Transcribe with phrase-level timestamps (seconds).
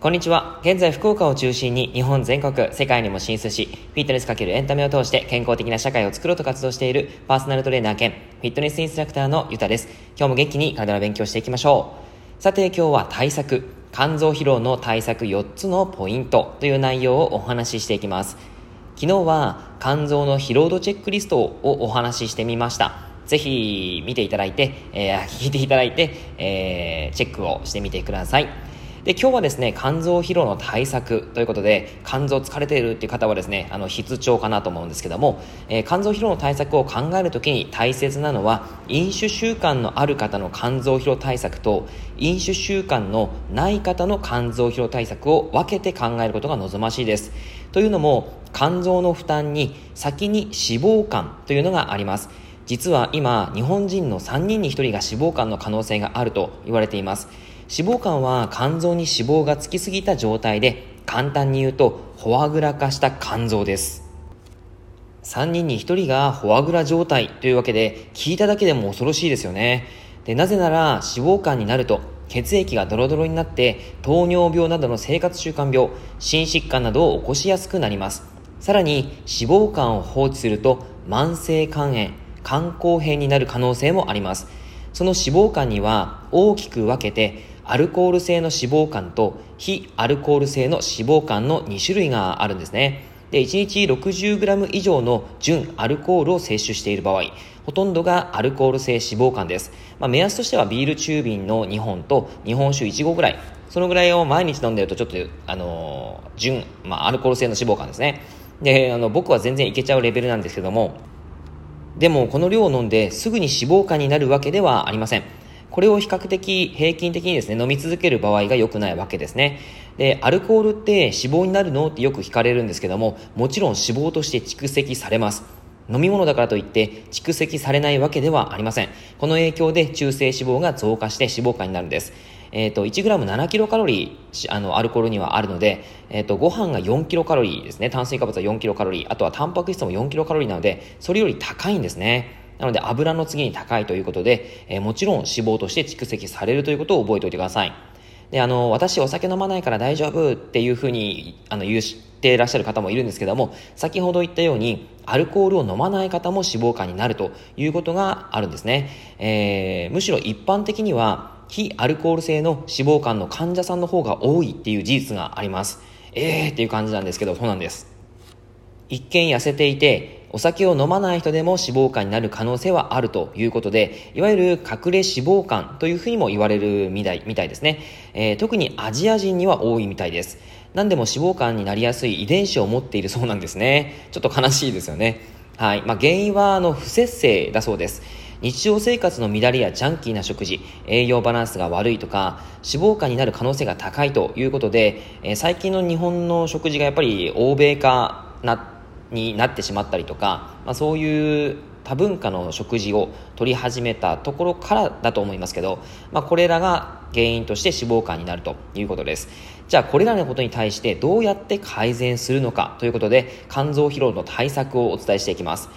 [0.00, 0.58] こんにちは。
[0.62, 9.88] 現在、福岡を中心に日本全国、世界にも進出し、フィットネスかけるエンタメを通して健康的な社会を作ろうと活動しているパーソナルトレーナー兼フィットネスインストラクターのゆたです。
[10.16, 11.92] 今日も元気に体の勉強していきましょ
[12.38, 12.42] う。
[12.42, 18.59] さて、今日は対策、肝臓疲労の対策4つのポイントという内容をお話ししていきます。
[19.00, 22.92] 昨日は肝臓の疲労度チェックリストをお話ししてみました。
[23.24, 28.69] ぜひ見ていただいて、えー、聞いていただいて、えー、チェックをしてみてください。
[29.04, 35.40] で、今日はですね、肝臓疲労の対策ということで、肝臓疲れているっていう方はですね、あの、必聴かなと思うんですけども、
[35.70, 47.32] えー、肝臓疲労の対策を考えるときに大切なのは、飲酒習慣のある方の肝臓疲労対策と、飲酒習慣のない方の肝臓疲労対策を分けて考えることが望ましいです。
[47.72, 52.28] というのも、肝臓の負担に先に脂肪肝というのがあります。
[52.66, 57.28] 実は今、日本人の3人に1人が脂肪肝の可能性があると言われています。
[57.72, 64.02] 脂肪肝は肝臓に脂肪がつきすぎた状態で簡単に言うとフォアグラ化した肝臓です。
[65.22, 69.86] 3人に1人がフォアグラ状態というわけで聞いただけでも恐ろしいですよね。
[70.24, 78.24] でなぜなら脂肪肝になると血液がドロドロになって糖尿病などの生活習慣病心疾患などを起こしやすくなります。
[78.58, 82.08] さらに脂肪肝を放置すると慢性肝炎
[82.42, 84.48] 肝硬変になる可能性もあります。
[84.92, 93.04] その脂肪肝には大きく分けてアルコール性の脂肪肝と非アルコール性の脂肪肝の2種類があるんですね。
[93.30, 97.22] で、1日 60g 以上の純アルコールを摂取している場合、
[97.64, 99.70] ほとんどがアルコール性脂肪肝です。
[100.00, 103.38] まあ、目安としてはビール中瓶の2本と日本酒1合ぐらい。
[103.68, 108.22] そのぐらいを毎日飲んでるとちょっと、あのー、純、まあ、アルコール性の脂肪肝ですね。
[108.60, 110.94] で、あの、僕は全然いけちゃうレベルなんですけども、
[111.96, 115.22] でもこの量を飲んですぐに脂肪肝になるわけではありません。
[115.70, 119.60] これを比較的平均的にですね、飲み続ける場合が良くないわけですね。
[119.96, 125.44] で、アルコールって脂肪になるのってよく聞かれるんですけども、もちろん脂肪として蓄積されます。
[125.88, 128.88] 飲み物だからといって蓄積されないわけではありません。
[129.18, 132.12] この影響で中性脂肪が増加して脂肪肝になるんです。
[132.52, 137.90] えっ、ー、と、1g7 キロカロリー、あの、アルコールにはあるので、えっ、ー、と、ご飯が4キロカロリーですね。
[137.90, 139.06] 炭水化物は4キロカロリー。
[139.08, 142.40] あとはタンパク質も4キロカロリーなので、それより高いんですね。
[142.60, 147.72] なので油の次に高いということで、えー、もちろん脂肪として蓄積されるということを覚えておいてください。
[148.30, 151.82] で、あの、私お酒飲まないから大丈夫っていうふうに、あの、言っ
[152.20, 158.90] ていらっしゃる方もいるんですけども、先ほど言ったように、アルコールを飲まない方も脂肪肝になるということがあるんですね。
[159.18, 165.80] えー、むしろ一般的には、非アルコール性の脂肪肝の患者さんの方が多いっていう事実があります。
[166.12, 167.89] えーっていう感じなんですけど、そうなんです。
[168.90, 177.80] 一見痩せていて、お酒を飲まない人でも脂肪肝になる可能性はあるということで、いわゆる隠れ脂肪肝というふうにも言われるみたいみたいですね、
[178.14, 180.38] えー、特にアジア人には多いみたいです。
[180.74, 184.06] 何でも脂肪肝になりやすい遺伝子を持っているそうなんですね。
[184.12, 185.20] ちょっと悲しいですよね。
[185.56, 185.82] はい。
[185.84, 188.02] まあ、原因は、あの、不節制だそうです。
[188.40, 198.69] 日常生活の乱れやジャンキーな食事、栄養バランスが悪いとか、脂肪肝になる可能性が高いということで、えー、最近の日本の食事がやっぱり欧米化な
[199.10, 205.78] になってしまったりとか、まあ、そういう多文化の食事を取り始めたところからだと思いますけど、
[206.12, 209.28] まあ、これらが原因として脂肪肝になるということです。
[209.68, 215.68] じゃあこれらのことに対してどうやって改善するのかということで肝臓疲労の対策をお伝えしていきます。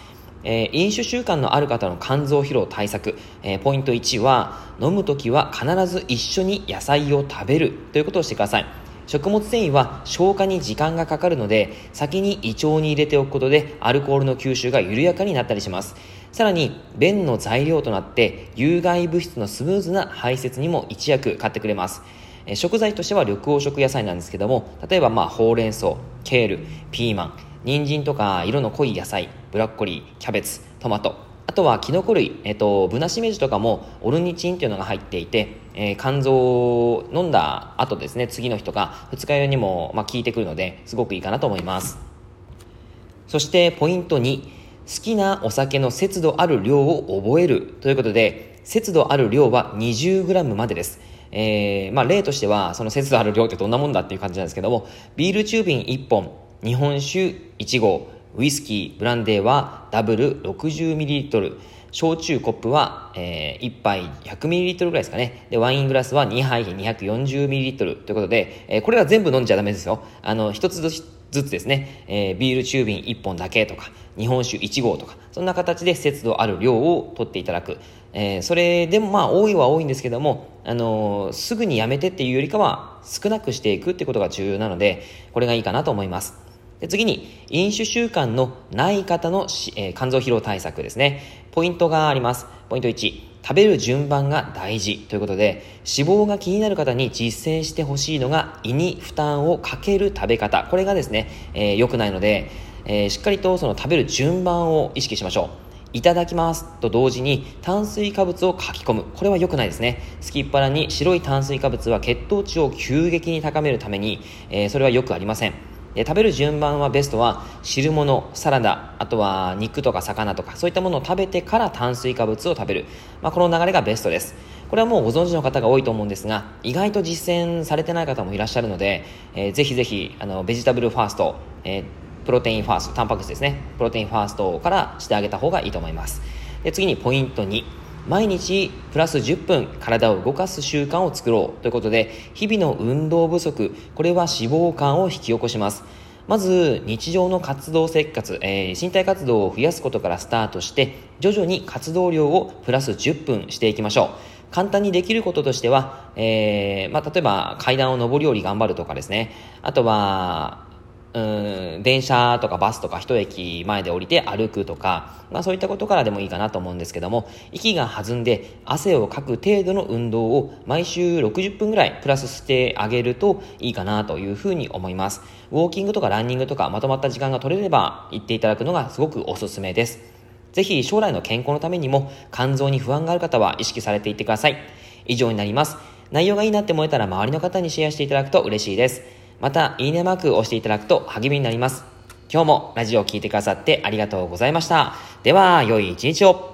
[0.43, 8.82] えー、飲酒習慣のある方の肝臓疲労対策、えー、ポイント1は飲む時は必ず一緒に野菜を食べるということをしてください。
[9.07, 15.95] 食物繊維は消化に時間がかかるので先に胃腸に入れておくことでアルコールの吸収が緩やかになったりします。
[16.31, 22.01] さらに便の材料となって有害物質のスムーズな排泄にも一役買ってくれます。
[22.55, 26.59] 食材としては緑黄色野菜なんですけども例えばまあほうれん草ケール
[26.91, 31.15] ピーマン人参とか色の濃い野菜ブラッコリーキャベツトマト。
[31.45, 41.97] あとはキノコ類、えっと、ブナシメジとかもオルニチンっていうのが入っていて、えー、肝臓を飲んだ後ですね、次の日とか二日酔いにも、まあ、効いてくるので、すごくいいかなと思います。
[43.27, 44.47] そしてポイント2、好
[45.01, 50.99] きなお酒の節度ある量を覚えるということで、節度ある量は 20g までです。
[51.31, 56.31] えー、まあ例としては、その節度ある量ってどんなもんだっていう感じなんですけども、ビール中瓶1本、
[56.63, 61.57] 日本酒1合、ウイスキー、ブランデーはダブル 60ml、
[61.93, 65.45] 焼酎コップは、えー、1杯 100ml ぐらいですかね。
[65.51, 70.03] で、ワイングラスは2杯 240ml ということで、えー、これら全部飲んじゃダメですよ。
[70.23, 71.03] あの、一つず
[71.43, 77.77] つですね、えー、ビール中瓶1本だけとか、日本酒1合とか、そんな形で節度ある量を取っていただく。
[78.13, 86.42] えー、それでもまあ多いは多いんですけども、あのー、すぐにやめてっていうよりかは少なくしていくってことが重要なので、これがいいかなと思います。
[86.83, 89.43] で次に、飲酒習慣のない方の、
[89.77, 91.47] えー、肝臓疲労対策ですね。
[91.51, 92.45] ポイントがあります。
[92.67, 93.21] ポイント1。
[93.41, 95.63] 食べる順番が大事ということで、
[95.97, 100.67] 脂肪が気になる方に実践してほしいのが胃に負担をかける食べ方。
[100.69, 102.51] これがですね、えー、良くないので、
[102.83, 105.51] えー、しっかりとその食べる順番を意識しましょ
[105.93, 105.97] う。
[105.97, 109.03] いただきますと同時に炭水化物を書き込む。
[109.15, 110.01] これは良くないですね。
[110.19, 114.19] すきっ腹に白い炭水化物は血糖値を急激に高めるために、
[114.49, 115.72] えー、それはよくありません。
[115.95, 122.85] で食べる順番はベストは汁物、サラダ、あとは肉とか魚とかそういったものを食べてから炭水化物を食べる。
[123.21, 124.35] まあ、この流れがベストです。
[124.69, 129.05] これはもうご存知の方が多いと思うんですが、意外と実践されてない方もいらっしゃるので、
[129.35, 131.83] えー、ぜひぜひ、あの、ベジタブルファースト、えー、
[132.25, 133.61] プロテインファースト、タンパク質ですね。
[133.77, 136.21] プロテインファーストからしてあげた方がいいと思います。
[136.63, 137.82] で次にポイント2。
[138.07, 145.83] 毎日プラス10分体を動かす習慣を作ろうということで日々の運動不足これは脂肪肝を引き起こします。
[146.27, 154.09] まず日常の活動生活、えー、身体活動を増やすことからスタートして徐々に活動量をプラス10分していきましょう。
[154.53, 159.31] 簡単にできることとしては、えーまあ、例えば階段を上り下り頑張るとかですね。
[159.63, 160.67] あとは
[161.13, 161.19] う
[161.79, 175.21] ん、電車とかバスとか一駅前で降りて歩くとか、まあそういったことからでもいいかなと思うんですけども、息が弾んで汗をかく程度の運動を毎週60分ぐらいプラスしてあげるといいかなというふうに思います。
[175.51, 179.99] ウォーキングとかランニングとかまとまった時間が取れれば行っていただくのがすごくおすすめです。
[180.51, 184.57] ぜひ将来の健康のためにも肝臓に不安がある方は意識されていってください。
[185.05, 185.77] 以上になります。
[186.11, 189.22] 内容がいいなって思えたら周りの方にシェアしていただくと嬉しいです。
[189.43, 191.83] また、いいねマークを押していただくと励みになります。
[192.31, 194.95] 今日もラジオを聴いてくださってありがとうございました。
[195.23, 196.52] では、良い一日を。